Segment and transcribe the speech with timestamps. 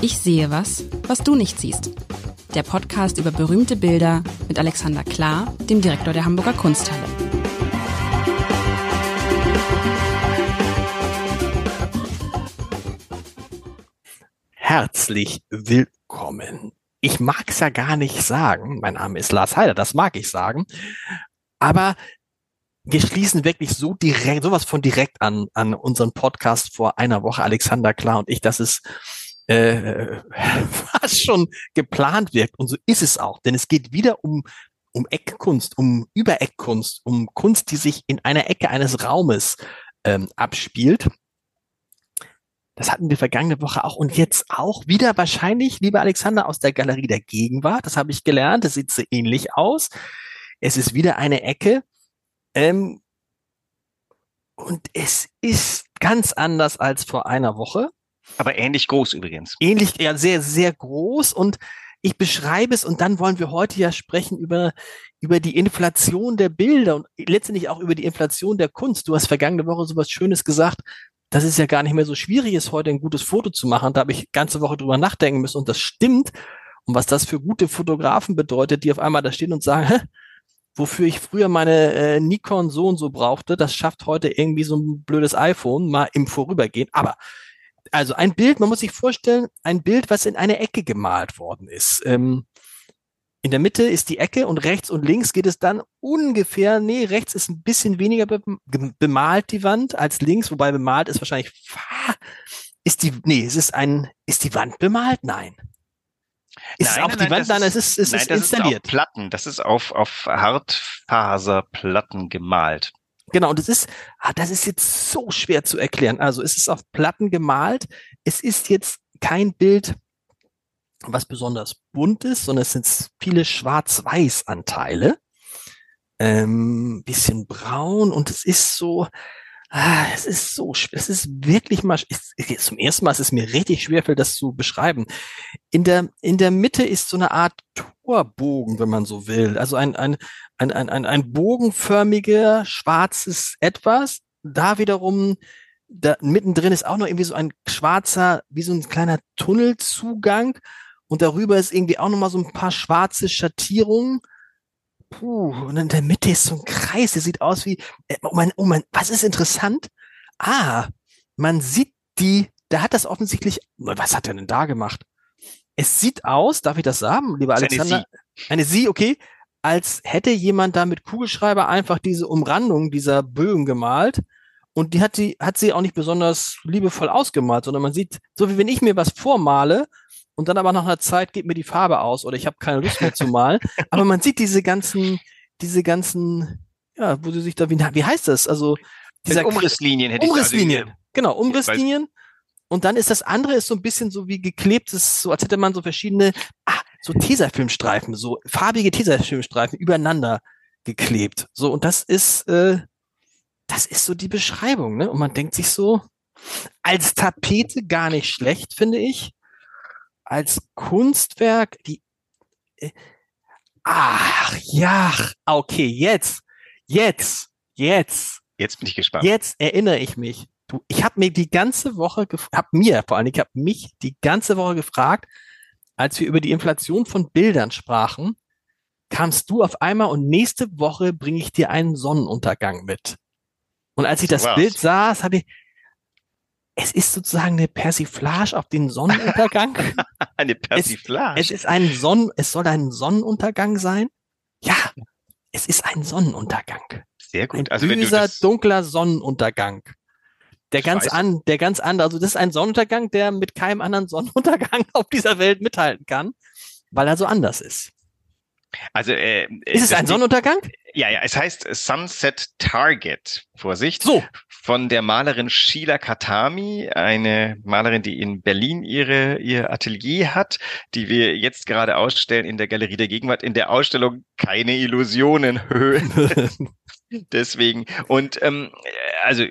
[0.00, 1.90] Ich sehe was, was du nicht siehst.
[2.54, 7.02] Der Podcast über berühmte Bilder mit Alexander Klar, dem Direktor der Hamburger Kunsthalle.
[14.54, 16.70] Herzlich willkommen.
[17.00, 18.78] Ich mag es ja gar nicht sagen.
[18.78, 20.66] Mein Name ist Lars Heider, das mag ich sagen.
[21.58, 21.96] Aber
[22.84, 27.42] wir schließen wirklich so direkt, sowas von direkt an, an unseren Podcast vor einer Woche,
[27.42, 28.80] Alexander Klar und ich, dass es
[29.48, 30.22] äh,
[30.70, 32.58] fast schon geplant wirkt.
[32.58, 34.44] Und so ist es auch, denn es geht wieder um,
[34.92, 39.56] um Eckkunst, um Übereckkunst, um Kunst, die sich in einer Ecke eines Raumes
[40.04, 41.08] ähm, abspielt.
[42.76, 46.72] Das hatten wir vergangene Woche auch und jetzt auch wieder wahrscheinlich, lieber Alexander, aus der
[46.72, 47.84] Galerie der Gegenwart.
[47.84, 48.64] Das habe ich gelernt.
[48.64, 49.88] Das sieht so ähnlich aus.
[50.60, 51.82] Es ist wieder eine Ecke,
[52.54, 53.00] ähm,
[54.56, 57.90] und es ist ganz anders als vor einer Woche.
[58.36, 59.56] Aber ähnlich groß übrigens.
[59.60, 61.32] Ähnlich, ja, sehr, sehr groß.
[61.32, 61.58] Und
[62.02, 64.72] ich beschreibe es und dann wollen wir heute ja sprechen über,
[65.20, 69.08] über die Inflation der Bilder und letztendlich auch über die Inflation der Kunst.
[69.08, 70.82] Du hast vergangene Woche so was Schönes gesagt,
[71.30, 73.92] dass es ja gar nicht mehr so schwierig ist, heute ein gutes Foto zu machen.
[73.92, 76.30] Da habe ich ganze Woche drüber nachdenken müssen und das stimmt.
[76.84, 80.08] Und was das für gute Fotografen bedeutet, die auf einmal da stehen und sagen,
[80.76, 84.76] wofür ich früher meine äh, Nikon so und so brauchte, das schafft heute irgendwie so
[84.76, 86.88] ein blödes iPhone mal im Vorübergehen.
[86.92, 87.16] Aber
[87.92, 91.68] also ein Bild, man muss sich vorstellen, ein Bild, was in eine Ecke gemalt worden
[91.68, 92.02] ist.
[92.06, 92.46] Ähm,
[93.42, 97.04] in der Mitte ist die Ecke und rechts und links geht es dann ungefähr, nee,
[97.04, 101.52] rechts ist ein bisschen weniger be bemalt die Wand als links, wobei bemalt ist wahrscheinlich,
[102.84, 105.20] ist die, nee, es ist ein, ist die Wand bemalt?
[105.22, 105.54] Nein.
[106.78, 107.48] Ist nein, es auf nein, die Wand?
[107.48, 108.84] Nein, es ist, es nein, ist installiert.
[108.84, 109.30] Ist Platten.
[109.30, 112.92] Das ist auf, auf Hartfaserplatten gemalt.
[113.32, 113.88] Genau, und das ist,
[114.18, 116.20] ah, das ist jetzt so schwer zu erklären.
[116.20, 117.86] Also es ist auf Platten gemalt.
[118.24, 119.94] Es ist jetzt kein Bild,
[121.02, 125.18] was besonders bunt ist, sondern es sind viele Schwarz-Weiß-Anteile.
[126.20, 129.06] Ähm, bisschen braun und es ist so,
[129.70, 133.52] Ah, es ist so, es ist wirklich mal, ich, zum ersten Mal ist es mir
[133.52, 135.04] richtig schwer, das zu beschreiben.
[135.70, 139.58] In der, in der Mitte ist so eine Art Torbogen, wenn man so will.
[139.58, 140.16] Also ein, ein,
[140.58, 144.20] ein, ein, ein, ein bogenförmiger, schwarzes Etwas.
[144.42, 145.36] Da wiederum,
[145.88, 150.58] da mittendrin ist auch noch irgendwie so ein schwarzer, wie so ein kleiner Tunnelzugang.
[151.06, 154.20] Und darüber ist irgendwie auch noch mal so ein paar schwarze Schattierungen
[155.10, 158.34] Puh, und in der Mitte ist so ein Kreis, der sieht aus wie, äh, oh
[158.34, 159.88] mein, oh mein, was ist interessant?
[160.38, 160.88] Ah,
[161.36, 165.04] man sieht die, der hat das offensichtlich, was hat er denn da gemacht?
[165.76, 167.96] Es sieht aus, darf ich das sagen, lieber Alexander?
[167.96, 168.46] Eine Sie.
[168.50, 169.16] Eine Sie, okay,
[169.62, 174.22] als hätte jemand da mit Kugelschreiber einfach diese Umrandung dieser Bögen gemalt.
[174.72, 178.48] Und die hat sie, hat sie auch nicht besonders liebevoll ausgemalt, sondern man sieht, so
[178.48, 179.88] wie wenn ich mir was vormale
[180.36, 182.80] und dann aber nach einer Zeit geht mir die Farbe aus oder ich habe keine
[182.80, 183.58] Lust mehr zu malen.
[183.90, 185.18] aber man sieht diese ganzen,
[185.60, 186.64] diese ganzen,
[186.96, 188.46] ja, wo sie sich da, wie, wie heißt das?
[188.46, 188.76] Also
[189.26, 192.06] dieser Umrisslinien hätte Umrisslinien, ich also, genau, Umrisslinien.
[192.68, 195.56] Und dann ist das andere ist so ein bisschen so wie geklebtes, so als hätte
[195.56, 196.32] man so verschiedene,
[196.66, 200.40] ah, so Tesafilmstreifen, so farbige Tesafilmstreifen übereinander
[200.84, 201.46] geklebt.
[201.52, 202.80] So, und das ist, äh,
[203.66, 205.10] das ist so die Beschreibung, ne?
[205.10, 206.02] Und man denkt sich so,
[206.82, 209.32] als Tapete gar nicht schlecht, finde ich
[210.28, 212.02] als Kunstwerk, die,
[212.76, 212.90] äh,
[213.82, 215.12] ach, ja,
[215.46, 216.42] okay, jetzt,
[216.86, 218.40] jetzt, jetzt.
[218.58, 219.24] Jetzt bin ich gespannt.
[219.24, 220.46] Jetzt erinnere ich mich.
[220.66, 224.16] Du, ich habe mir die ganze Woche, habe mir vor allem, ich habe mich die
[224.20, 225.26] ganze Woche gefragt,
[225.98, 228.36] als wir über die Inflation von Bildern sprachen,
[229.10, 233.16] kamst du auf einmal und nächste Woche bringe ich dir einen Sonnenuntergang mit.
[233.96, 234.54] Und als ich das wow.
[234.54, 235.46] Bild sah, habe ich,
[236.76, 239.76] es ist sozusagen eine Persiflage auf den Sonnenuntergang.
[240.36, 241.40] eine Persiflage?
[241.40, 244.08] Es, es, ist ein Sonnen, es soll ein Sonnenuntergang sein.
[244.62, 244.76] Ja,
[245.50, 247.02] es ist ein Sonnenuntergang.
[247.20, 247.58] Sehr gut.
[247.58, 249.82] Ein also böser, dunkler Sonnenuntergang.
[250.72, 254.08] Der ganz an, der ganz andere, also das ist ein Sonnenuntergang, der mit keinem anderen
[254.08, 256.32] Sonnenuntergang auf dieser Welt mithalten kann,
[256.90, 257.92] weil er so anders ist.
[258.92, 260.58] Also äh, ist es ein Sonnenuntergang?
[260.92, 263.46] Ja, ja, es heißt Sunset Target.
[263.54, 264.02] Vorsicht.
[264.02, 264.22] So.
[264.48, 270.58] Von der Malerin Sheila Katami, eine Malerin, die in Berlin ihre, ihr Atelier hat,
[270.94, 275.60] die wir jetzt gerade ausstellen in der Galerie der Gegenwart, in der Ausstellung Keine Illusionen.
[277.32, 277.86] Deswegen.
[278.08, 278.70] Und ähm,
[279.22, 279.46] also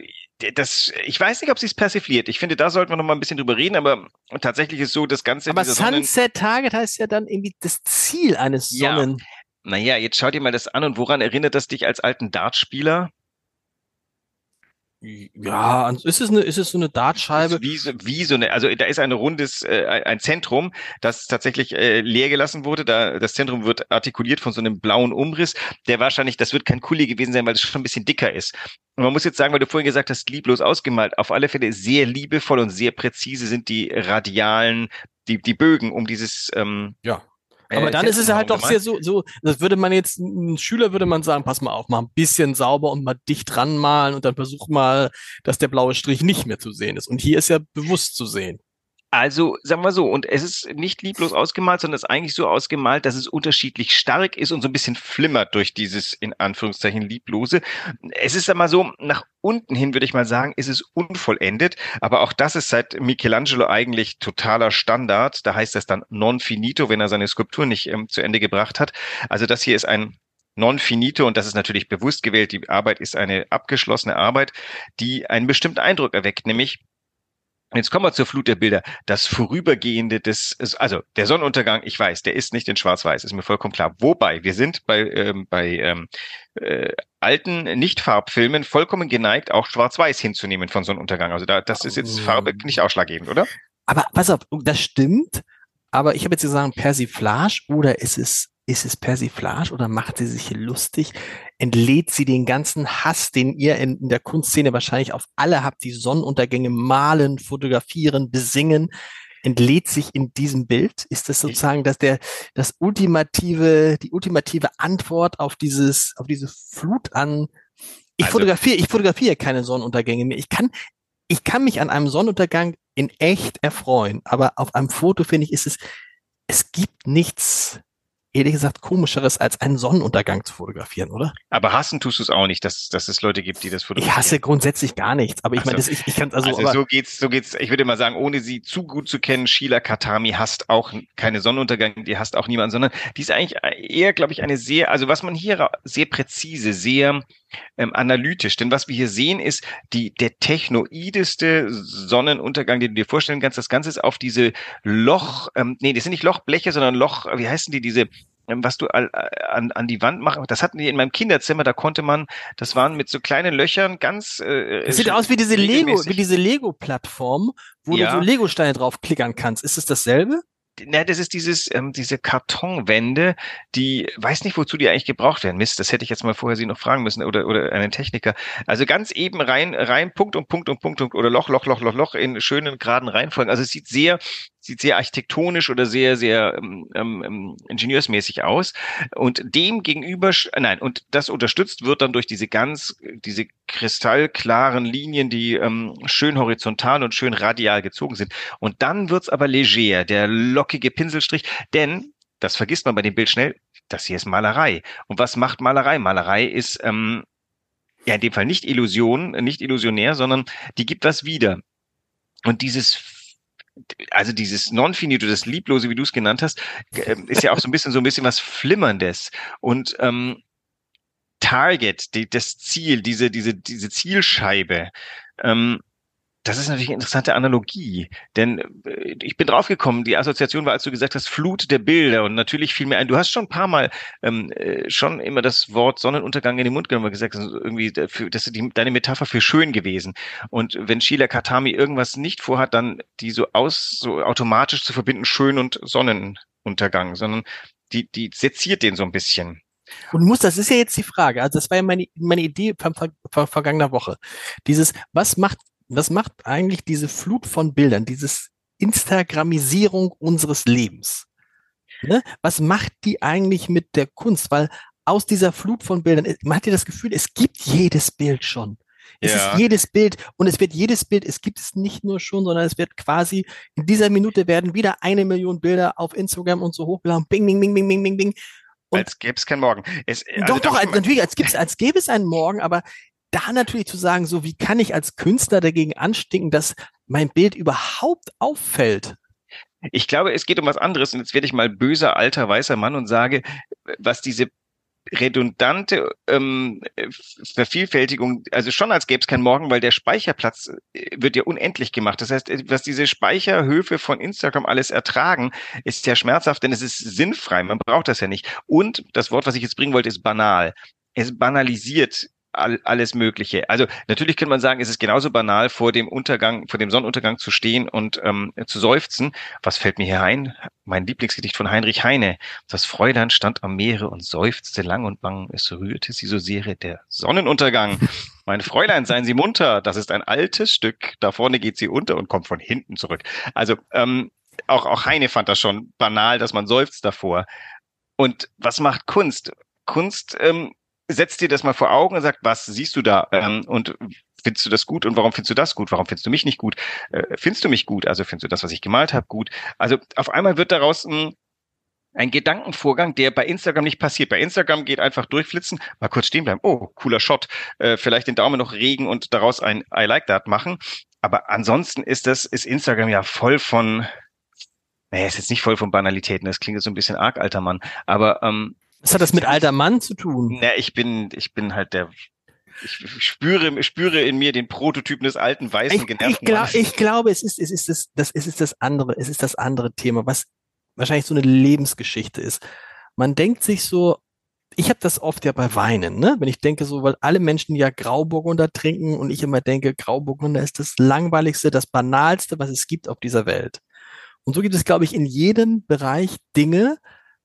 [0.53, 2.29] das, ich weiß nicht, ob sie es persifliert.
[2.29, 4.07] Ich finde, da sollten wir noch mal ein bisschen drüber reden, aber
[4.41, 5.49] tatsächlich ist so das Ganze.
[5.49, 9.17] Aber Sunset Target heißt ja dann irgendwie das Ziel eines Sonnen.
[9.19, 9.25] Ja.
[9.63, 13.09] Naja, jetzt schau dir mal das an und woran erinnert das dich als alten Dartspieler?
[14.99, 17.61] Ja, ist es eine, ist es so eine Dartscheibe?
[17.61, 21.75] Wie so, wie so eine, also da ist ein rundes, äh, ein Zentrum, das tatsächlich
[21.75, 22.83] äh, leer gelassen wurde.
[22.83, 25.53] Da, das Zentrum wird artikuliert von so einem blauen Umriss,
[25.87, 28.55] der wahrscheinlich, das wird kein Kuli gewesen sein, weil es schon ein bisschen dicker ist.
[28.95, 31.71] Und man muss jetzt sagen, weil du vorhin gesagt hast, lieblos ausgemalt, auf alle Fälle
[31.73, 34.87] sehr liebevoll und sehr präzise sind die radialen,
[35.27, 37.21] die, die Bögen um dieses ähm, ja.
[37.69, 40.57] Aber äh, dann ist es halt doch sehr so, so, das würde man jetzt, ein
[40.57, 44.15] Schüler würde man sagen, pass mal auf, mal ein bisschen sauber und mal dicht ranmalen
[44.15, 45.11] und dann versuch mal,
[45.43, 47.07] dass der blaue Strich nicht mehr zu sehen ist.
[47.07, 48.59] Und hier ist ja bewusst zu sehen.
[49.17, 52.47] Also sagen wir so, und es ist nicht lieblos ausgemalt, sondern es ist eigentlich so
[52.47, 57.01] ausgemalt, dass es unterschiedlich stark ist und so ein bisschen flimmert durch dieses in Anführungszeichen
[57.01, 57.61] lieblose.
[58.11, 62.21] Es ist einmal so, nach unten hin würde ich mal sagen, ist es unvollendet, aber
[62.21, 65.47] auch das ist seit Michelangelo eigentlich totaler Standard.
[65.47, 68.79] Da heißt das dann non finito, wenn er seine Skulptur nicht ähm, zu Ende gebracht
[68.79, 68.91] hat.
[69.29, 70.15] Also das hier ist ein
[70.55, 72.51] non finito und das ist natürlich bewusst gewählt.
[72.51, 74.51] Die Arbeit ist eine abgeschlossene Arbeit,
[74.99, 76.81] die einen bestimmten Eindruck erweckt, nämlich
[77.73, 78.81] Jetzt kommen wir zur Flut der Bilder.
[79.05, 83.41] Das Vorübergehende des, also der Sonnenuntergang, ich weiß, der ist nicht in Schwarz-Weiß, ist mir
[83.41, 83.93] vollkommen klar.
[83.99, 86.07] Wobei, wir sind bei, ähm, bei ähm,
[86.55, 91.33] äh, alten Nicht-Farbfilmen vollkommen geneigt, auch Schwarz-Weiß hinzunehmen von Sonnenuntergang.
[91.33, 93.45] Also da, das ist jetzt Farbe nicht ausschlaggebend, oder?
[93.85, 95.41] Aber pass auf, das stimmt.
[95.91, 100.27] Aber ich habe jetzt gesagt Persiflage oder ist es ist es Persiflage oder macht sie
[100.27, 101.13] sich hier lustig?
[101.57, 105.83] Entlädt sie den ganzen Hass, den ihr in, in der Kunstszene wahrscheinlich auf alle habt,
[105.83, 108.89] die Sonnenuntergänge malen, fotografieren, besingen?
[109.43, 111.05] entlädt sich in diesem Bild?
[111.09, 112.19] Ist das sozusagen, dass der,
[112.53, 117.47] das ultimative, die ultimative Antwort auf dieses, auf diese Flut an,
[118.17, 120.37] ich also, fotografiere, ich fotografiere keine Sonnenuntergänge mehr.
[120.37, 120.71] Ich kann,
[121.29, 125.53] ich kann mich an einem Sonnenuntergang in echt erfreuen, aber auf einem Foto finde ich,
[125.53, 125.77] ist es,
[126.47, 127.79] es gibt nichts
[128.37, 131.33] ehrlich gesagt komischeres, als einen Sonnenuntergang zu fotografieren, oder?
[131.49, 134.11] Aber hassen tust du es auch nicht, dass, dass es Leute gibt, die das fotografieren.
[134.11, 136.55] Ich hasse grundsätzlich gar nichts, aber ich meine, ich, ich kann also.
[136.55, 139.47] Also so geht's, so geht's, ich würde mal sagen, ohne sie zu gut zu kennen,
[139.47, 144.13] Sheila Katami hasst auch keine Sonnenuntergang, die hasst auch niemanden, sondern die ist eigentlich eher,
[144.13, 147.21] glaube ich, eine sehr, also was man hier sehr präzise, sehr
[147.77, 148.55] ähm, analytisch.
[148.55, 153.57] Denn was wir hier sehen, ist die, der technoideste Sonnenuntergang, den du dir vorstellen kannst.
[153.57, 157.47] Das Ganze ist auf diese Loch, ähm, nee, das sind nicht Lochbleche, sondern Loch, wie
[157.47, 158.07] heißen die, diese,
[158.47, 159.09] was du an,
[159.71, 160.39] an die Wand machst.
[160.47, 163.99] Das hatten die in meinem Kinderzimmer, da konnte man, das waren mit so kleinen Löchern
[163.99, 164.39] ganz.
[164.39, 167.51] Äh, das sieht aus wie diese Lego, wie diese Lego-Plattform,
[167.83, 168.11] wo ja.
[168.11, 169.63] du so Lego-Steine drauf klickern kannst.
[169.63, 170.41] Ist es dasselbe?
[170.85, 173.35] na, das ist dieses, ähm, diese Kartonwände,
[173.75, 175.57] die, weiß nicht, wozu die eigentlich gebraucht werden.
[175.57, 178.35] Mist, das hätte ich jetzt mal vorher Sie noch fragen müssen oder, oder einen Techniker.
[178.67, 181.81] Also ganz eben rein, rein, Punkt und Punkt und Punkt und, oder Loch, Loch, Loch,
[181.81, 183.49] Loch, Loch in schönen geraden Reihenfolgen.
[183.49, 184.19] Also es sieht sehr,
[184.67, 188.73] sieht sehr architektonisch oder sehr, sehr ähm, ähm, ähm, ingenieursmäßig aus.
[189.15, 195.29] Und dem gegenüber, nein, und das unterstützt wird dann durch diese ganz, diese kristallklaren Linien,
[195.29, 198.33] die ähm, schön horizontal und schön radial gezogen sind.
[198.59, 201.43] Und dann wird's aber leger, der lockige Pinselstrich,
[201.73, 203.55] denn das vergisst man bei dem Bild schnell,
[203.87, 204.83] das hier ist Malerei.
[205.07, 205.97] Und was macht Malerei?
[205.97, 207.23] Malerei ist ähm,
[208.05, 210.45] ja in dem Fall nicht Illusion, nicht illusionär, sondern
[210.77, 211.59] die gibt was wieder.
[212.43, 213.16] Und dieses
[214.11, 216.61] also dieses Non-Finito, das Lieblose, wie du es genannt hast,
[216.93, 219.31] äh, ist ja auch so ein bisschen so ein bisschen was Flimmerndes.
[219.59, 220.43] Und ähm,
[221.39, 224.89] Target, die, das Ziel, diese, diese, diese Zielscheibe,
[225.43, 225.81] ähm,
[226.47, 230.83] das ist natürlich eine interessante Analogie, denn äh, ich bin draufgekommen, die Assoziation war, als
[230.83, 233.49] du gesagt hast, Flut der Bilder und natürlich fiel mir ein, du hast schon ein
[233.49, 233.89] paar Mal
[234.21, 238.29] ähm, äh, schon immer das Wort Sonnenuntergang in den Mund genommen und gesagt, irgendwie dafür,
[238.29, 240.13] das ist die, deine Metapher für schön gewesen.
[240.49, 245.25] Und wenn Sheila Katami irgendwas nicht vorhat, dann die so aus, so automatisch zu verbinden,
[245.25, 247.43] schön und Sonnenuntergang, sondern
[247.91, 249.61] die, die seziert den so ein bisschen.
[250.11, 252.73] Und muss, das ist ja jetzt die Frage, also das war ja meine, meine Idee
[252.77, 254.17] ver, vergangener Woche.
[254.67, 255.57] Dieses, was macht
[255.89, 261.25] was macht eigentlich diese Flut von Bildern, dieses Instagramisierung unseres Lebens?
[262.01, 262.21] Ne?
[262.41, 264.51] Was macht die eigentlich mit der Kunst?
[264.51, 264.69] Weil
[265.05, 268.77] aus dieser Flut von Bildern, man hat ja das Gefühl, es gibt jedes Bild schon.
[269.21, 269.51] Es ja.
[269.51, 272.65] ist jedes Bild und es wird jedes Bild, es gibt es nicht nur schon, sondern
[272.65, 276.85] es wird quasi, in dieser Minute werden wieder eine Million Bilder auf Instagram und so
[276.85, 277.25] hochgeladen.
[277.27, 278.33] Bing, bing, bing, bing, bing, bing, bing.
[278.89, 279.83] Und als gäbe es keinen Morgen.
[280.05, 282.83] Es, also doch, doch, als, natürlich, als, gibt's, als gäbe es einen Morgen, aber
[283.31, 286.75] da natürlich zu sagen, so wie kann ich als Künstler dagegen anstinken, dass
[287.07, 289.15] mein Bild überhaupt auffällt?
[289.91, 292.75] Ich glaube, es geht um was anderes und jetzt werde ich mal böser alter weißer
[292.75, 293.43] Mann und sage,
[293.99, 294.47] was diese
[295.13, 296.81] redundante ähm,
[297.53, 301.91] Vervielfältigung, also schon als gäbe es keinen Morgen, weil der Speicherplatz äh, wird ja unendlich
[301.91, 302.21] gemacht.
[302.21, 305.51] Das heißt, was diese Speicherhöfe von Instagram alles ertragen,
[305.83, 307.63] ist ja schmerzhaft, denn es ist sinnfrei.
[307.63, 308.47] Man braucht das ja nicht.
[308.65, 310.73] Und das Wort, was ich jetzt bringen wollte, ist banal.
[311.13, 313.69] Es banalisiert all, alles Mögliche.
[313.69, 317.37] Also natürlich könnte man sagen, es ist genauso banal, vor dem Untergang, vor dem Sonnenuntergang
[317.37, 319.31] zu stehen und ähm, zu seufzen.
[319.63, 320.53] Was fällt mir hier ein?
[320.85, 322.37] Mein Lieblingsgedicht von Heinrich Heine.
[322.67, 325.49] Das Fräulein stand am Meere und seufzte lang und bang.
[325.51, 327.99] Es rührte sie so sehr der Sonnenuntergang.
[328.45, 329.81] Mein Fräulein, seien Sie munter.
[329.81, 331.15] Das ist ein altes Stück.
[331.19, 333.23] Da vorne geht sie unter und kommt von hinten zurück.
[333.53, 334.31] Also ähm,
[334.67, 337.45] auch, auch Heine fand das schon banal, dass man seufzt davor.
[338.15, 339.51] Und was macht Kunst?
[339.85, 340.73] Kunst ähm,
[341.07, 343.27] setzt dir das mal vor Augen und sagt, was siehst du da?
[343.31, 343.95] Ähm, und
[344.43, 345.91] findest du das gut und warum findest du das gut?
[345.91, 346.75] Warum findest du mich nicht gut?
[347.11, 348.07] Äh, findest du mich gut?
[348.07, 349.49] Also findest du das, was ich gemalt habe, gut?
[349.77, 351.33] Also auf einmal wird daraus ein,
[352.13, 354.29] ein Gedankenvorgang, der bei Instagram nicht passiert.
[354.29, 356.59] Bei Instagram geht einfach durchflitzen, mal kurz stehen bleiben.
[356.63, 357.47] Oh, cooler Shot.
[357.79, 360.77] Äh, vielleicht den Daumen noch regen und daraus ein I like that machen.
[361.21, 364.05] Aber ansonsten ist das, ist Instagram ja voll von,
[365.11, 366.45] naja, ist jetzt nicht voll von Banalitäten.
[366.45, 367.79] Das klingt jetzt so ein bisschen arg, alter Mann.
[368.05, 370.57] Aber ähm, was hat das mit alter Mann zu tun?
[370.61, 372.09] Na, ich bin, ich bin halt der
[372.83, 377.31] ich spüre, spüre in mir den Prototypen des alten weißen genervten ich, glaub, ich glaube,
[377.31, 380.25] es ist, es ist das, das, es ist das andere, es ist das andere Thema,
[380.25, 380.43] was
[380.95, 382.65] wahrscheinlich so eine Lebensgeschichte ist.
[383.15, 384.17] Man denkt sich so,
[384.75, 386.35] ich habe das oft ja bei Weinen, ne?
[386.39, 390.61] Wenn ich denke so, weil alle Menschen ja Grauburgunder trinken und ich immer denke, Grauburgunder
[390.61, 393.79] ist das langweiligste, das banalste, was es gibt auf dieser Welt.
[394.43, 396.97] Und so gibt es, glaube ich, in jedem Bereich Dinge,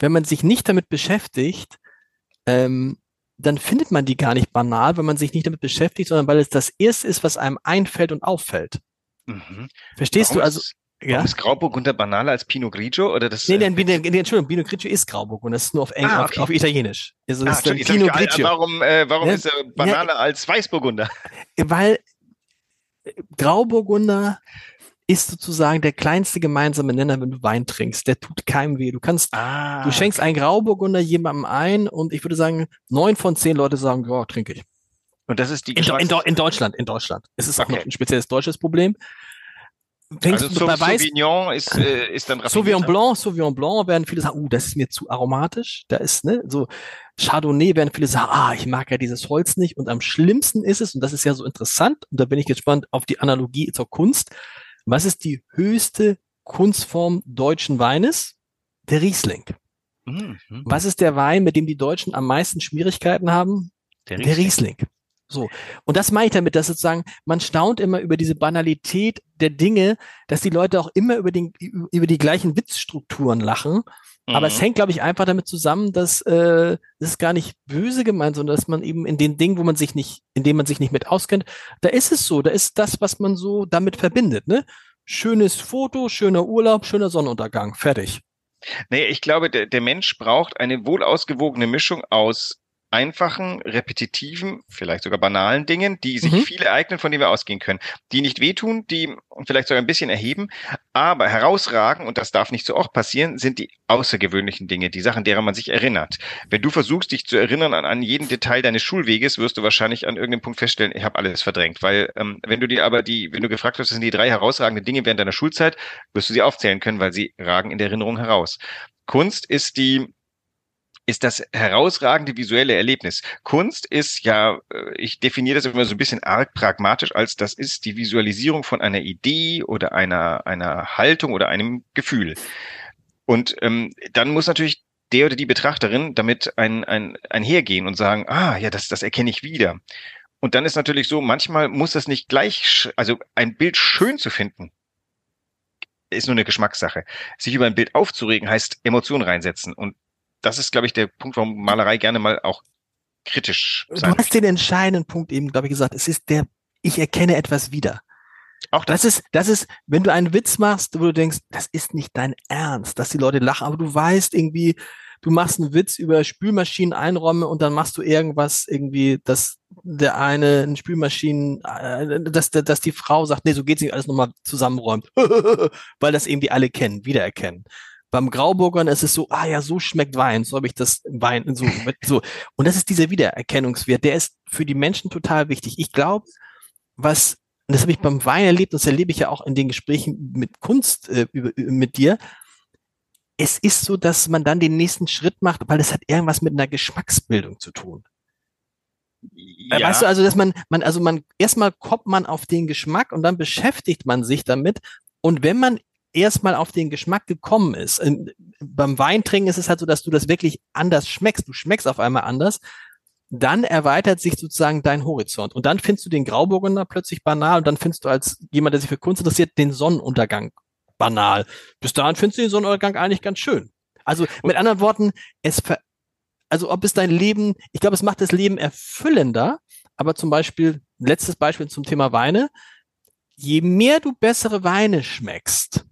[0.02, 1.78] wenn man sich nicht damit beschäftigt,
[2.44, 2.98] ähm,
[3.38, 6.38] dann findet man die gar nicht banal, wenn man sich nicht damit beschäftigt, sondern weil
[6.38, 8.80] es das erste ist, was einem einfällt und auffällt.
[9.26, 9.68] Mhm.
[9.96, 10.58] Verstehst warum du also?
[10.58, 11.22] Ist, ja?
[11.22, 13.48] ist Grauburgunder banaler als Pinot Grigio oder das?
[13.48, 16.24] Nee, nee, nee, nee Entschuldigung, Pinot Grigio ist Grauburgunder, das ist nur auf, Eng ah,
[16.24, 16.40] okay.
[16.40, 17.14] auf, auf, Italienisch.
[17.28, 18.44] Also ah, Pinot Grigio.
[18.44, 21.08] Warum, äh, warum ja, ist er banaler ja, als Weißburgunder?
[21.56, 22.00] Weil
[23.36, 24.40] Grauburgunder
[25.12, 28.06] ist sozusagen der kleinste gemeinsame Nenner, wenn du Wein trinkst.
[28.06, 28.90] Der tut keinem weh.
[28.90, 33.36] Du kannst, ah, du schenkst einen Grauburgunder jemandem ein und ich würde sagen, neun von
[33.36, 34.62] zehn Leute sagen, ja, trinke ich.
[35.26, 37.26] Und das ist die in, in, in, Deutschland, in Deutschland.
[37.36, 37.72] Es ist okay.
[37.72, 38.96] auch noch ein spezielles deutsches Problem.
[40.20, 44.20] Fängst also bei Weiß, Sauvignon ist, äh, ist dann Sauvignon Blanc, Sauvignon Blanc werden viele
[44.20, 45.84] sagen, uh, das ist mir zu aromatisch.
[45.88, 46.66] Da ist, ne, so
[47.18, 49.76] Chardonnay werden viele sagen, ah, ich mag ja dieses Holz nicht.
[49.76, 52.46] Und am schlimmsten ist es, und das ist ja so interessant, und da bin ich
[52.46, 54.30] gespannt auf die Analogie zur Kunst,
[54.86, 58.36] was ist die höchste Kunstform deutschen Weines?
[58.88, 59.44] Der Riesling.
[60.04, 60.38] Mhm.
[60.64, 63.70] Was ist der Wein, mit dem die Deutschen am meisten Schwierigkeiten haben?
[64.08, 64.34] Der Riesling.
[64.34, 64.76] Der Riesling.
[65.28, 65.48] So.
[65.84, 69.96] Und das meine ich damit, dass sozusagen, man staunt immer über diese Banalität der Dinge,
[70.28, 73.82] dass die Leute auch immer über, den, über die gleichen Witzstrukturen lachen.
[74.26, 74.36] Mhm.
[74.36, 74.60] Aber es mhm.
[74.60, 78.56] hängt, glaube ich, einfach damit zusammen, dass äh, das ist gar nicht böse gemeint, sondern
[78.56, 80.92] dass man eben in den Dingen, wo man sich nicht, in denen man sich nicht
[80.92, 81.44] mit auskennt,
[81.80, 84.46] da ist es so, da ist das, was man so damit verbindet.
[84.46, 84.64] Ne?
[85.04, 88.20] Schönes Foto, schöner Urlaub, schöner Sonnenuntergang, fertig.
[88.90, 92.61] Nee, ich glaube, der, der Mensch braucht eine wohl ausgewogene Mischung aus
[92.92, 96.42] einfachen, repetitiven, vielleicht sogar banalen Dingen, die sich mhm.
[96.42, 97.78] viel ereignen, von denen wir ausgehen können,
[98.12, 99.14] die nicht wehtun, die
[99.46, 100.48] vielleicht sogar ein bisschen erheben,
[100.92, 105.24] aber herausragen, und das darf nicht so oft passieren, sind die außergewöhnlichen Dinge, die Sachen,
[105.24, 106.18] derer man sich erinnert.
[106.50, 110.06] Wenn du versuchst, dich zu erinnern an, an jeden Detail deines Schulweges, wirst du wahrscheinlich
[110.06, 113.32] an irgendeinem Punkt feststellen, ich habe alles verdrängt, weil ähm, wenn du dir aber die,
[113.32, 115.76] wenn du gefragt hast, was sind die drei herausragenden Dinge während deiner Schulzeit,
[116.12, 118.58] wirst du sie aufzählen können, weil sie ragen in der Erinnerung heraus.
[119.06, 120.06] Kunst ist die
[121.06, 123.22] ist das herausragende visuelle Erlebnis.
[123.42, 127.54] Kunst ist ja, äh, ich definiere das immer so ein bisschen arg pragmatisch als das
[127.54, 132.34] ist die Visualisierung von einer Idee oder einer, einer Haltung oder einem Gefühl.
[133.26, 134.82] Und ähm, dann muss natürlich
[135.12, 139.30] der oder die Betrachterin damit ein, ein, einhergehen und sagen, ah, ja, das, das erkenne
[139.30, 139.78] ich wieder.
[140.40, 144.30] Und dann ist natürlich so, manchmal muss das nicht gleich, also ein Bild schön zu
[144.30, 144.72] finden,
[146.10, 147.04] ist nur eine Geschmackssache.
[147.38, 149.72] Sich über ein Bild aufzuregen heißt Emotionen reinsetzen.
[149.72, 149.96] Und
[150.42, 152.62] das ist, glaube ich, der Punkt, warum Malerei gerne mal auch
[153.24, 155.94] kritisch sein Du hast den entscheidenden Punkt eben, glaube ich, gesagt.
[155.94, 156.46] Es ist der,
[156.82, 158.00] ich erkenne etwas wieder.
[158.70, 159.02] Auch das.
[159.02, 162.10] das ist, das ist, wenn du einen Witz machst, wo du denkst, das ist nicht
[162.14, 164.76] dein Ernst, dass die Leute lachen, aber du weißt irgendwie,
[165.20, 170.18] du machst einen Witz über Spülmaschinen einräumen und dann machst du irgendwas irgendwie, dass der
[170.18, 174.32] eine ein Spülmaschinen, äh, dass, dass die Frau sagt, nee, so geht's nicht, alles nochmal
[174.44, 175.10] zusammenräumt,
[176.00, 177.64] weil das eben die alle kennen, wiedererkennen.
[178.12, 181.56] Beim Grauburgern ist es so, ah ja, so schmeckt Wein, so habe ich das Wein,
[181.56, 181.66] so,
[182.04, 182.20] so.
[182.56, 185.78] Und das ist dieser Wiedererkennungswert, der ist für die Menschen total wichtig.
[185.78, 186.26] Ich glaube,
[186.94, 189.68] was, und das habe ich beim Wein erlebt, das erlebe ich ja auch in den
[189.68, 192.18] Gesprächen mit Kunst äh, über, mit dir,
[193.38, 196.52] es ist so, dass man dann den nächsten Schritt macht, weil es hat irgendwas mit
[196.52, 198.04] einer Geschmacksbildung zu tun.
[199.32, 199.80] Ja.
[199.80, 203.22] Weißt du, also, dass man, man, also man, erstmal kommt man auf den Geschmack und
[203.22, 204.80] dann beschäftigt man sich damit.
[205.22, 205.80] Und wenn man
[206.12, 208.00] erstmal auf den Geschmack gekommen ist.
[208.00, 211.48] Und beim Weintrinken ist es halt so, dass du das wirklich anders schmeckst.
[211.48, 212.60] Du schmeckst auf einmal anders.
[213.34, 215.54] dann erweitert sich sozusagen dein Horizont.
[215.54, 218.80] Und dann findest du den Grauburgunder plötzlich banal und dann findest du als jemand, der
[218.80, 220.52] sich für Kunst interessiert, den Sonnenuntergang
[220.98, 221.46] banal.
[221.80, 223.72] Bis dahin findest du den Sonnenuntergang eigentlich ganz schön.
[224.04, 225.78] Also mit anderen Worten, es ver
[226.50, 229.60] also ob es dein Leben, ich glaube, es macht das Leben erfüllender,
[229.96, 232.50] aber zum Beispiel, letztes Beispiel zum Thema Weine,
[233.36, 235.86] je mehr du bessere Weine schmeckst,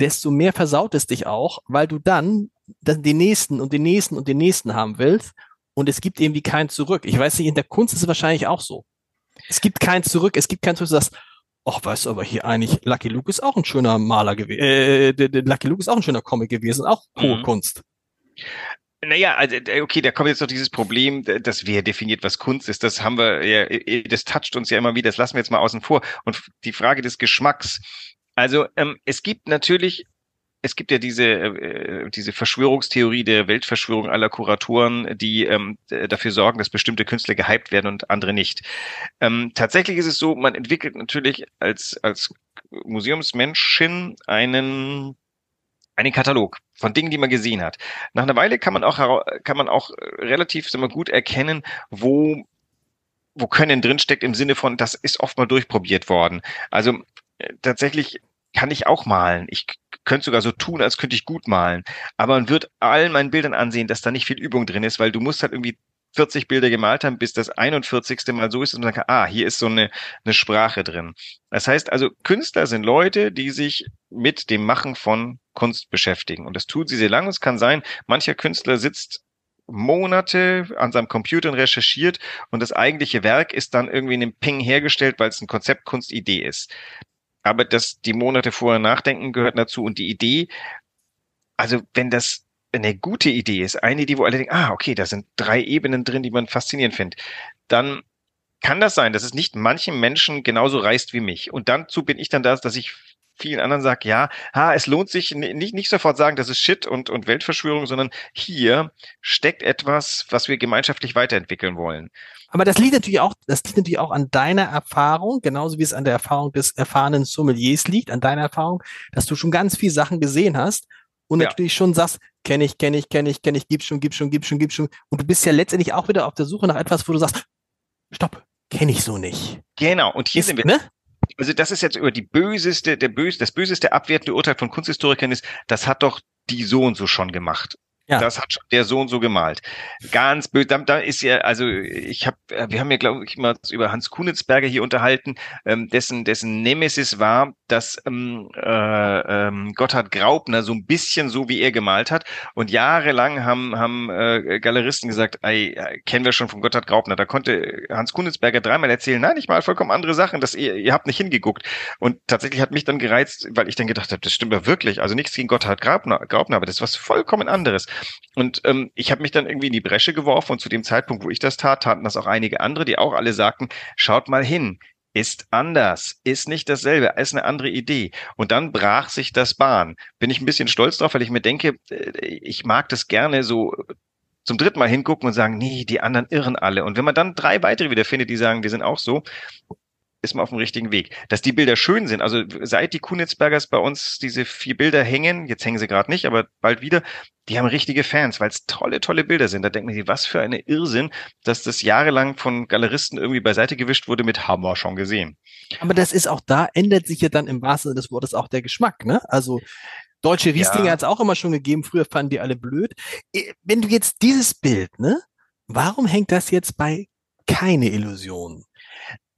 [0.00, 2.50] desto mehr versaut es dich auch, weil du dann
[2.82, 5.32] den nächsten und den nächsten und den nächsten haben willst
[5.74, 7.04] und es gibt irgendwie kein Zurück.
[7.04, 8.84] Ich weiß nicht, in der Kunst ist es wahrscheinlich auch so.
[9.48, 11.16] Es gibt kein Zurück, es gibt kein Zurück, du sagst,
[11.64, 15.40] ach, weißt du, aber hier eigentlich, Lucky Luke ist auch ein schöner Maler gewesen, äh,
[15.40, 17.42] Lucky Luke ist auch ein schöner Comic gewesen, auch hohe mhm.
[17.42, 17.82] Kunst.
[19.02, 22.82] Naja, also okay, da kommt jetzt noch dieses Problem, dass wer definiert, was Kunst ist.
[22.82, 25.58] Das haben wir ja, das toucht uns ja immer wieder, das lassen wir jetzt mal
[25.58, 26.02] außen vor.
[26.26, 27.80] Und die Frage des Geschmacks.
[28.34, 30.06] Also ähm, es gibt natürlich
[30.62, 36.58] es gibt ja diese, äh, diese Verschwörungstheorie der Weltverschwörung aller Kuratoren, die ähm, dafür sorgen,
[36.58, 38.62] dass bestimmte Künstler gehypt werden und andere nicht.
[39.20, 42.34] Ähm, tatsächlich ist es so, man entwickelt natürlich als, als
[42.70, 45.16] Museumsmenschin einen
[45.96, 47.76] einen Katalog von Dingen, die man gesehen hat.
[48.14, 52.44] Nach einer Weile kann man auch kann man auch relativ sagen wir, gut erkennen, wo
[53.34, 56.40] wo Können drinsteckt im Sinne von, das ist oft mal durchprobiert worden.
[56.70, 57.02] Also äh,
[57.62, 58.20] tatsächlich
[58.54, 59.46] kann ich auch malen.
[59.48, 59.66] Ich
[60.04, 61.84] könnte sogar so tun, als könnte ich gut malen.
[62.16, 65.12] Aber man wird allen meinen Bildern ansehen, dass da nicht viel Übung drin ist, weil
[65.12, 65.78] du musst halt irgendwie
[66.16, 68.20] 40 Bilder gemalt haben, bis das 41.
[68.32, 69.90] Mal so ist und man sagt, ah, hier ist so eine,
[70.24, 71.14] eine Sprache drin.
[71.50, 76.46] Das heißt also, Künstler sind Leute, die sich mit dem Machen von Kunst beschäftigen.
[76.46, 77.28] Und das tun sie sehr lange.
[77.28, 79.22] Es kann sein, mancher Künstler sitzt
[79.68, 82.18] Monate an seinem Computer und recherchiert
[82.50, 86.42] und das eigentliche Werk ist dann irgendwie in einem Ping hergestellt, weil es eine Konzeptkunstidee
[86.42, 86.74] ist
[87.42, 90.48] aber das die Monate vorher nachdenken gehört dazu und die Idee,
[91.56, 95.06] also wenn das eine gute Idee ist, eine Idee, wo alle denken, ah, okay, da
[95.06, 97.20] sind drei Ebenen drin, die man faszinierend findet,
[97.68, 98.02] dann
[98.60, 101.52] kann das sein, dass es nicht manchen Menschen genauso reißt wie mich.
[101.52, 102.94] Und dazu bin ich dann da, dass ich
[103.40, 106.86] vielen anderen sage, ja, ha, es lohnt sich nicht, nicht sofort sagen, das ist Shit
[106.86, 112.10] und, und Weltverschwörung, sondern hier steckt etwas, was wir gemeinschaftlich weiterentwickeln wollen.
[112.48, 115.92] Aber das liegt natürlich auch, das liegt natürlich auch an deiner Erfahrung, genauso wie es
[115.92, 119.90] an der Erfahrung des erfahrenen Sommeliers liegt, an deiner Erfahrung, dass du schon ganz viel
[119.90, 120.86] Sachen gesehen hast
[121.28, 121.48] und ja.
[121.48, 124.30] natürlich schon sagst, kenne ich, kenne ich, kenne ich, kenne ich, gib schon, gib schon,
[124.30, 124.88] gib schon, gib schon.
[125.10, 127.44] Und du bist ja letztendlich auch wieder auf der Suche nach etwas, wo du sagst,
[128.10, 129.60] stopp, kenne ich so nicht.
[129.76, 130.12] Genau.
[130.12, 130.66] Und hier ist, sind wir.
[130.66, 130.80] Ne?
[131.36, 135.32] Also das ist jetzt über die böseste, der bös, das böseste abwertende Urteil von Kunsthistorikern
[135.32, 137.76] ist, das hat doch die so und so schon gemacht.
[138.10, 138.18] Ja.
[138.18, 139.60] Das hat schon der Sohn so gemalt.
[140.10, 140.66] Ganz böse.
[140.66, 143.92] Da, da ist ja, also ich habe, äh, wir haben ja, glaube ich, mal über
[143.92, 150.62] Hans Kunitzberger hier unterhalten, ähm, dessen, dessen Nemesis war, dass ähm, äh, ähm, Gotthard Graupner
[150.62, 152.24] so ein bisschen so wie er gemalt hat.
[152.54, 157.14] Und jahrelang haben, haben äh, Galeristen gesagt, ey, äh, kennen wir schon von Gotthard Graupner.
[157.14, 160.92] Da konnte Hans Kunitzberger dreimal erzählen, nein, ich mal vollkommen andere Sachen, dass ihr, ihr
[160.92, 161.62] habt nicht hingeguckt.
[162.00, 165.00] Und tatsächlich hat mich dann gereizt, weil ich dann gedacht habe, das stimmt ja wirklich.
[165.00, 167.86] Also nichts gegen Gotthard Graupner, Graupner aber das ist was vollkommen anderes.
[168.34, 171.24] Und ähm, ich habe mich dann irgendwie in die Bresche geworfen und zu dem Zeitpunkt,
[171.24, 174.44] wo ich das tat, taten das auch einige andere, die auch alle sagten, schaut mal
[174.44, 174.78] hin,
[175.12, 178.12] ist anders, ist nicht dasselbe, ist eine andere Idee.
[178.36, 179.96] Und dann brach sich das Bahn.
[180.18, 183.42] Bin ich ein bisschen stolz drauf, weil ich mir denke, äh, ich mag das gerne
[183.42, 183.72] so
[184.44, 186.84] zum dritten Mal hingucken und sagen, nee, die anderen irren alle.
[186.84, 189.22] Und wenn man dann drei weitere wieder findet, die sagen, die sind auch so,
[190.22, 191.16] ist man auf dem richtigen Weg.
[191.28, 195.46] Dass die Bilder schön sind, also seit die Kunitzbergers bei uns diese vier Bilder hängen,
[195.46, 197.02] jetzt hängen sie gerade nicht, aber bald wieder,
[197.48, 199.62] die haben richtige Fans, weil es tolle, tolle Bilder sind.
[199.62, 201.10] Da denkt man sich, was für eine Irrsinn,
[201.44, 205.36] dass das jahrelang von Galeristen irgendwie beiseite gewischt wurde mit Hammer schon gesehen.
[205.80, 208.48] Aber das ist auch da, ändert sich ja dann im wahrsten Sinne des Wortes auch
[208.48, 209.20] der Geschmack, ne?
[209.28, 209.60] Also
[210.22, 210.92] Deutsche Rieslinge ja.
[210.92, 212.92] hat es auch immer schon gegeben, früher fanden die alle blöd.
[213.62, 215.20] Wenn du jetzt dieses Bild, ne?
[215.66, 217.06] Warum hängt das jetzt bei
[217.46, 218.64] keine Illusion?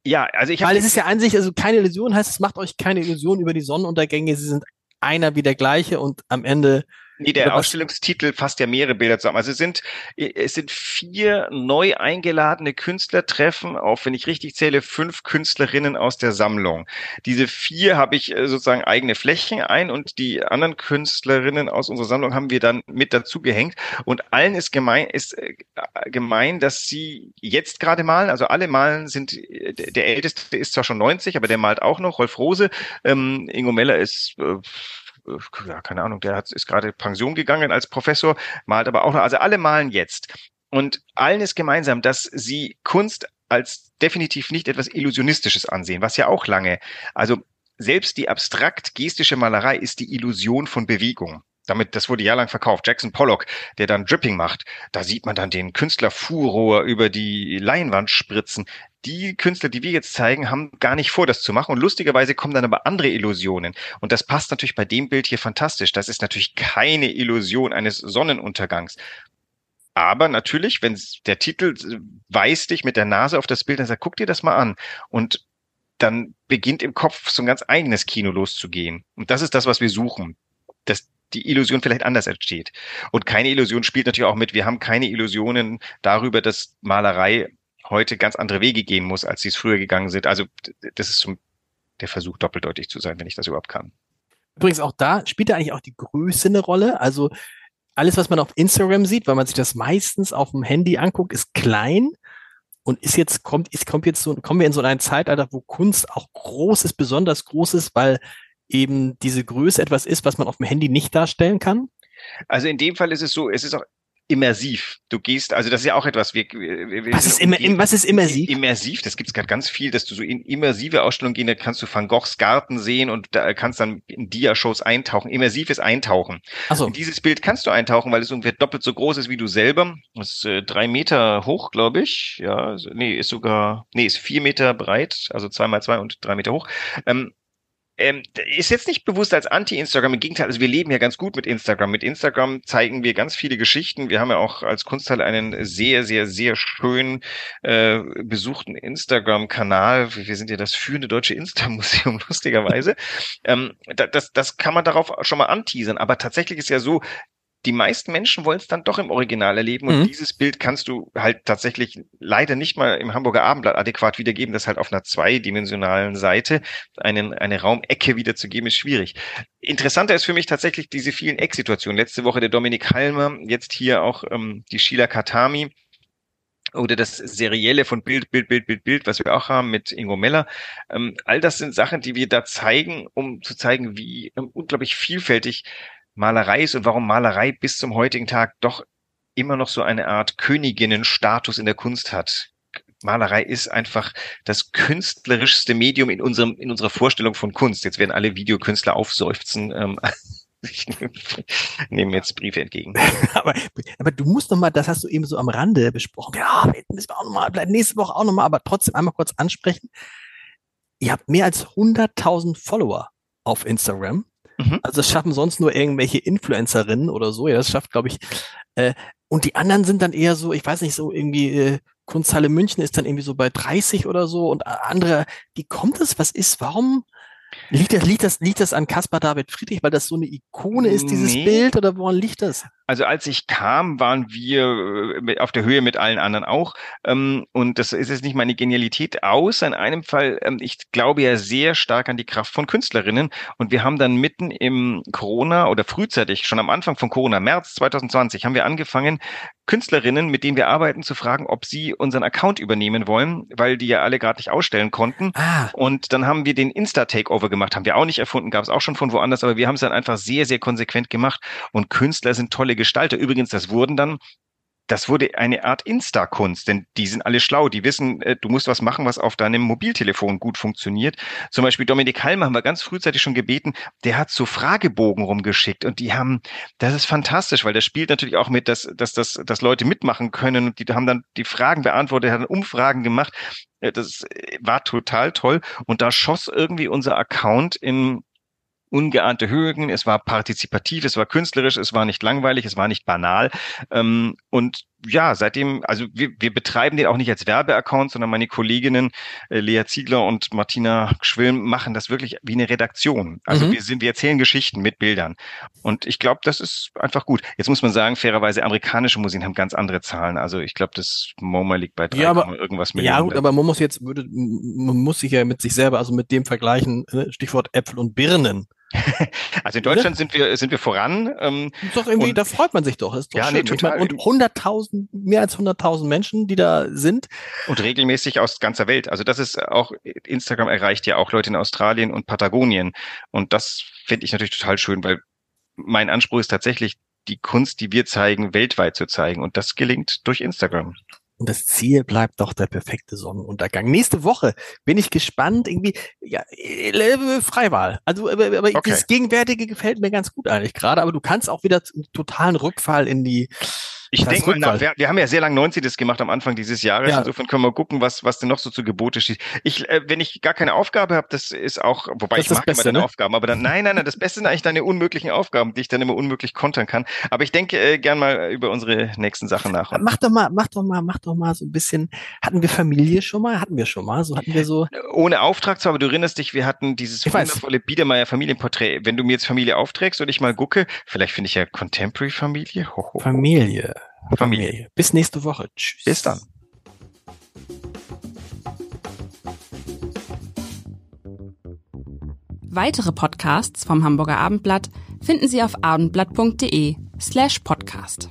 [0.05, 0.73] Ja, also ich habe.
[0.73, 3.41] Weil es ist ja an sich, also keine Illusion heißt, es macht euch keine Illusion
[3.41, 4.37] über die Sonnenuntergänge.
[4.37, 4.65] Sie sind
[5.01, 6.85] einer wie der gleiche und am Ende
[7.23, 9.37] Nee, der Ausstellungstitel fasst ja mehrere Bilder zusammen.
[9.37, 9.83] Also es sind,
[10.17, 16.33] es sind vier neu eingeladene Künstlertreffen auf, wenn ich richtig zähle, fünf Künstlerinnen aus der
[16.33, 16.87] Sammlung.
[17.27, 22.07] Diese vier habe ich äh, sozusagen eigene Flächen ein und die anderen Künstlerinnen aus unserer
[22.07, 23.75] Sammlung haben wir dann mit dazu gehängt.
[24.05, 25.55] Und allen ist gemein, ist äh,
[26.07, 28.31] gemein, dass sie jetzt gerade malen.
[28.31, 32.19] Also alle malen sind, der älteste ist zwar schon 90, aber der malt auch noch.
[32.19, 32.71] Rolf Rose,
[33.05, 34.61] ähm, Ingo Meller ist äh, äh,
[35.67, 39.21] ja, keine Ahnung, der hat, ist gerade Pension gegangen als Professor, malt aber auch noch,
[39.21, 40.33] also alle malen jetzt.
[40.71, 46.27] Und allen ist gemeinsam, dass sie Kunst als definitiv nicht etwas Illusionistisches ansehen, was ja
[46.27, 46.81] auch lange,
[47.15, 47.39] also
[47.79, 51.43] selbst die abstrakt gestische Malerei ist die Illusion von Bewegung.
[51.67, 52.87] Damit, das wurde jahrelang verkauft.
[52.87, 53.47] Jackson Pollock,
[53.79, 58.67] der dann Dripping macht, da sieht man dann den Künstler Furor über die Leinwand spritzen.
[59.05, 61.73] Die Künstler, die wir jetzt zeigen, haben gar nicht vor, das zu machen.
[61.73, 63.75] Und lustigerweise kommen dann aber andere Illusionen.
[64.01, 65.93] Und das passt natürlich bei dem Bild hier fantastisch.
[65.93, 68.97] Das ist natürlich keine Illusion eines Sonnenuntergangs.
[69.95, 71.75] Aber natürlich, wenn der Titel
[72.29, 74.77] weist dich mit der Nase auf das Bild, dann sagt, guck dir das mal an.
[75.11, 75.45] Und
[75.99, 79.05] dann beginnt im Kopf so ein ganz eigenes Kino loszugehen.
[79.15, 80.37] Und das ist das, was wir suchen.
[80.87, 82.73] Dass die Illusion vielleicht anders entsteht.
[83.11, 87.49] Und keine Illusion spielt natürlich auch mit, wir haben keine Illusionen darüber, dass Malerei
[87.89, 90.27] heute ganz andere Wege gehen muss, als sie es früher gegangen sind.
[90.27, 90.47] Also
[90.95, 91.39] das ist zum,
[92.01, 93.93] der Versuch, doppeldeutig zu sein, wenn ich das überhaupt kann.
[94.57, 97.01] Übrigens auch da spielt da eigentlich auch die Größe eine Rolle.
[97.01, 97.31] Also
[97.95, 101.33] alles, was man auf Instagram sieht, weil man sich das meistens auf dem Handy anguckt,
[101.33, 102.11] ist klein
[102.83, 105.61] und ist jetzt, kommt, ist, kommt jetzt so, kommen wir in so ein Zeitalter, wo
[105.61, 108.19] Kunst auch groß ist, besonders groß ist, weil
[108.73, 111.89] eben diese Größe etwas ist, was man auf dem Handy nicht darstellen kann?
[112.49, 113.83] Also in dem Fall ist es so, es ist auch
[114.29, 114.99] immersiv.
[115.11, 116.33] Du gehst, also das ist ja auch etwas.
[116.33, 118.49] Wir, wir was, ist immer, was ist immersiv?
[118.49, 121.55] Immersiv, das gibt es gerade ganz viel, dass du so in immersive Ausstellungen gehen, da
[121.55, 125.31] kannst du Van Goghs Garten sehen und da kannst dann in Dia-Shows eintauchen.
[125.31, 126.41] Immersives Eintauchen.
[126.71, 126.87] Ach so.
[126.87, 129.47] In dieses Bild kannst du eintauchen, weil es ungefähr doppelt so groß ist wie du
[129.47, 129.97] selber.
[130.15, 132.39] Das ist äh, drei Meter hoch, glaube ich.
[132.39, 136.19] Ja, also, nee, ist sogar, nee, ist vier Meter breit, also zwei mal zwei und
[136.23, 136.69] drei Meter hoch.
[137.05, 137.35] Ähm,
[138.03, 138.23] ähm,
[138.57, 140.15] ist jetzt nicht bewusst als Anti-Instagram.
[140.15, 141.91] Im Gegenteil, also wir leben ja ganz gut mit Instagram.
[141.91, 144.11] Mit Instagram zeigen wir ganz viele Geschichten.
[144.11, 147.21] Wir haben ja auch als Kunstteil einen sehr, sehr, sehr schön
[147.63, 150.15] äh, besuchten Instagram-Kanal.
[150.17, 152.97] Wir sind ja das führende deutsche Insta-Museum, lustigerweise.
[153.45, 155.99] ähm, das, das kann man darauf schon mal anteasern.
[155.99, 157.01] Aber tatsächlich ist ja so,
[157.65, 160.07] die meisten Menschen wollen es dann doch im Original erleben und mhm.
[160.07, 164.53] dieses Bild kannst du halt tatsächlich leider nicht mal im Hamburger Abendblatt adäquat wiedergeben.
[164.53, 166.61] Das halt auf einer zweidimensionalen Seite
[166.97, 169.15] einen, eine Raumecke wiederzugeben, ist schwierig.
[169.61, 171.97] Interessanter ist für mich tatsächlich diese vielen Ecksituationen.
[171.97, 175.71] Letzte Woche der Dominik Halmer, jetzt hier auch ähm, die Sheila Katami
[176.75, 180.17] oder das Serielle von Bild, Bild, Bild, Bild, Bild, was wir auch haben mit Ingo
[180.17, 180.47] Meller.
[180.91, 184.97] Ähm, all das sind Sachen, die wir da zeigen, um zu zeigen, wie ähm, unglaublich
[184.97, 185.65] vielfältig
[186.15, 188.85] Malerei ist und warum Malerei bis zum heutigen Tag doch
[189.35, 192.51] immer noch so eine Art Königinnenstatus in der Kunst hat.
[193.03, 194.13] Malerei ist einfach
[194.45, 197.85] das künstlerischste Medium in unserem in unserer Vorstellung von Kunst.
[197.85, 199.73] Jetzt werden alle Videokünstler aufseufzen.
[199.73, 199.99] Ähm,
[200.63, 200.87] ich
[201.91, 202.95] nehme jetzt Briefe entgegen.
[203.35, 203.55] aber,
[203.99, 206.35] aber du musst noch mal, das hast du eben so am Rande besprochen.
[206.37, 209.33] Ja, müssen wir auch noch mal, nächste Woche auch noch mal, aber trotzdem einmal kurz
[209.37, 209.89] ansprechen.
[211.01, 213.09] Ihr habt mehr als 100.000 Follower
[213.43, 214.25] auf Instagram.
[214.65, 214.81] Mhm.
[214.83, 217.49] Also das schaffen sonst nur irgendwelche Influencerinnen oder so.
[217.49, 218.19] Ja, das schafft, glaube ich.
[218.75, 218.95] Äh,
[219.29, 222.83] und die anderen sind dann eher so, ich weiß nicht, so irgendwie äh, Kunsthalle München
[222.83, 226.61] ist dann irgendwie so bei 30 oder so und andere, wie kommt es, was ist,
[226.61, 227.05] warum
[227.71, 230.89] Liegt das, liegt, das, liegt das an Caspar David Friedrich, weil das so eine Ikone
[230.89, 231.45] ist, dieses nee.
[231.45, 232.67] Bild, oder woran liegt das?
[232.87, 236.75] Also als ich kam, waren wir äh, auf der Höhe mit allen anderen auch.
[237.07, 241.23] Ähm, und das ist jetzt nicht meine Genialität, außer in einem Fall, ähm, ich glaube
[241.23, 243.31] ja sehr stark an die Kraft von Künstlerinnen.
[243.57, 247.75] Und wir haben dann mitten im Corona oder frühzeitig, schon am Anfang von Corona, März
[247.75, 249.21] 2020, haben wir angefangen,
[249.67, 253.87] Künstlerinnen, mit denen wir arbeiten, zu fragen, ob sie unseren Account übernehmen wollen, weil die
[253.87, 255.33] ja alle gerade nicht ausstellen konnten.
[255.35, 255.71] Ah.
[255.73, 257.77] Und dann haben wir den Insta-Takeover gemacht.
[257.77, 259.81] Haben wir auch nicht erfunden, gab es auch schon von woanders, aber wir haben es
[259.81, 261.41] dann einfach sehr, sehr konsequent gemacht.
[261.73, 263.17] Und Künstler sind tolle Gestalter.
[263.17, 264.19] Übrigens, das wurden dann
[264.87, 268.69] das wurde eine Art Insta-Kunst, denn die sind alle schlau, die wissen, äh, du musst
[268.69, 271.17] was machen, was auf deinem Mobiltelefon gut funktioniert.
[271.51, 273.73] Zum Beispiel Dominik Halmer haben wir ganz frühzeitig schon gebeten,
[274.05, 276.41] der hat so Fragebogen rumgeschickt und die haben,
[276.79, 280.31] das ist fantastisch, weil das spielt natürlich auch mit, dass, dass, dass, dass Leute mitmachen
[280.31, 283.33] können und die haben dann die Fragen beantwortet, haben Umfragen gemacht.
[283.81, 288.25] Äh, das äh, war total toll und da schoss irgendwie unser Account in
[288.93, 293.07] ungeahnte Höhen, es war partizipativ, es war künstlerisch, es war nicht langweilig, es war nicht
[293.07, 293.51] banal.
[293.91, 298.47] Ähm, und ja, seitdem, also wir, wir betreiben den auch nicht als Werbeaccount, sondern meine
[298.47, 299.11] Kolleginnen
[299.49, 303.41] äh, Lea Ziegler und Martina Schwilm machen das wirklich wie eine Redaktion.
[303.45, 303.73] Also mhm.
[303.73, 305.35] wir sind, wir erzählen Geschichten mit Bildern.
[305.83, 307.43] Und ich glaube, das ist einfach gut.
[307.57, 310.37] Jetzt muss man sagen, fairerweise, amerikanische Museen haben ganz andere Zahlen.
[310.37, 313.17] Also ich glaube, das MoMA liegt bei 3, ja, aber, irgendwas Millionen.
[313.17, 316.13] Ja, gut, aber man muss jetzt, würde, man muss sich ja mit sich selber, also
[316.13, 318.69] mit dem vergleichen, ne, Stichwort Äpfel und Birnen.
[319.65, 321.33] Also in Deutschland sind wir sind wir voran.
[321.39, 323.15] Ähm, doch irgendwie, und, da freut man sich doch.
[323.15, 323.55] Ist doch ja, schön.
[323.55, 324.01] Nee, total.
[324.01, 327.29] und 100.000, mehr als 100.000 Menschen, die da sind.
[327.69, 329.09] Und regelmäßig aus ganzer Welt.
[329.09, 332.93] Also das ist auch, Instagram erreicht ja auch Leute in Australien und Patagonien.
[333.31, 335.21] Und das finde ich natürlich total schön, weil
[335.77, 336.97] mein Anspruch ist tatsächlich,
[337.29, 339.43] die Kunst, die wir zeigen, weltweit zu zeigen.
[339.43, 340.95] Und das gelingt durch Instagram.
[341.43, 343.91] Und das Ziel bleibt doch der perfekte Sonnenuntergang.
[343.91, 347.99] Nächste Woche bin ich gespannt, irgendwie, ja, äh, Freiwahl.
[348.05, 348.91] Also, aber, aber okay.
[348.91, 352.55] das Gegenwärtige gefällt mir ganz gut eigentlich gerade, aber du kannst auch wieder einen totalen
[352.55, 353.49] Rückfall in die
[354.15, 356.83] ich denke mal nach, wir, wir, haben ja sehr lange 90 gemacht am Anfang dieses
[356.83, 357.09] Jahres.
[357.09, 357.19] Ja.
[357.21, 359.39] Insofern können wir gucken, was, was denn noch so zu Gebote steht.
[359.65, 362.67] Ich, äh, wenn ich gar keine Aufgabe habe, das ist auch, wobei das ich mag
[362.67, 363.05] Beste, immer deine ne?
[363.07, 365.89] Aufgaben, aber dann, nein, nein, nein, das Beste sind eigentlich deine unmöglichen Aufgaben, die ich
[365.89, 367.07] dann immer unmöglich kontern kann.
[367.31, 369.93] Aber ich denke äh, gern mal über unsere nächsten Sachen nach.
[369.99, 372.11] Mach doch mal, mach doch mal, mach doch mal so ein bisschen.
[372.43, 373.61] Hatten wir Familie schon mal?
[373.63, 374.25] Hatten wir schon mal?
[374.25, 374.89] So hatten wir so.
[375.15, 379.01] Ohne Auftrag zwar, aber du erinnerst dich, wir hatten dieses ich wundervolle Biedermeier Familienporträt.
[379.05, 382.31] Wenn du mir jetzt Familie aufträgst und ich mal gucke, vielleicht finde ich ja Contemporary
[382.31, 382.95] Familie.
[382.95, 384.02] Ho, ho, ho.
[384.37, 384.39] Familie.
[384.39, 384.89] Familie.
[384.95, 385.69] Bis nächste Woche.
[385.77, 386.05] Tschüss.
[386.05, 386.41] Bis dann.
[392.75, 394.89] Weitere Podcasts vom Hamburger Abendblatt
[395.21, 398.31] finden Sie auf abendblatt.de slash podcast.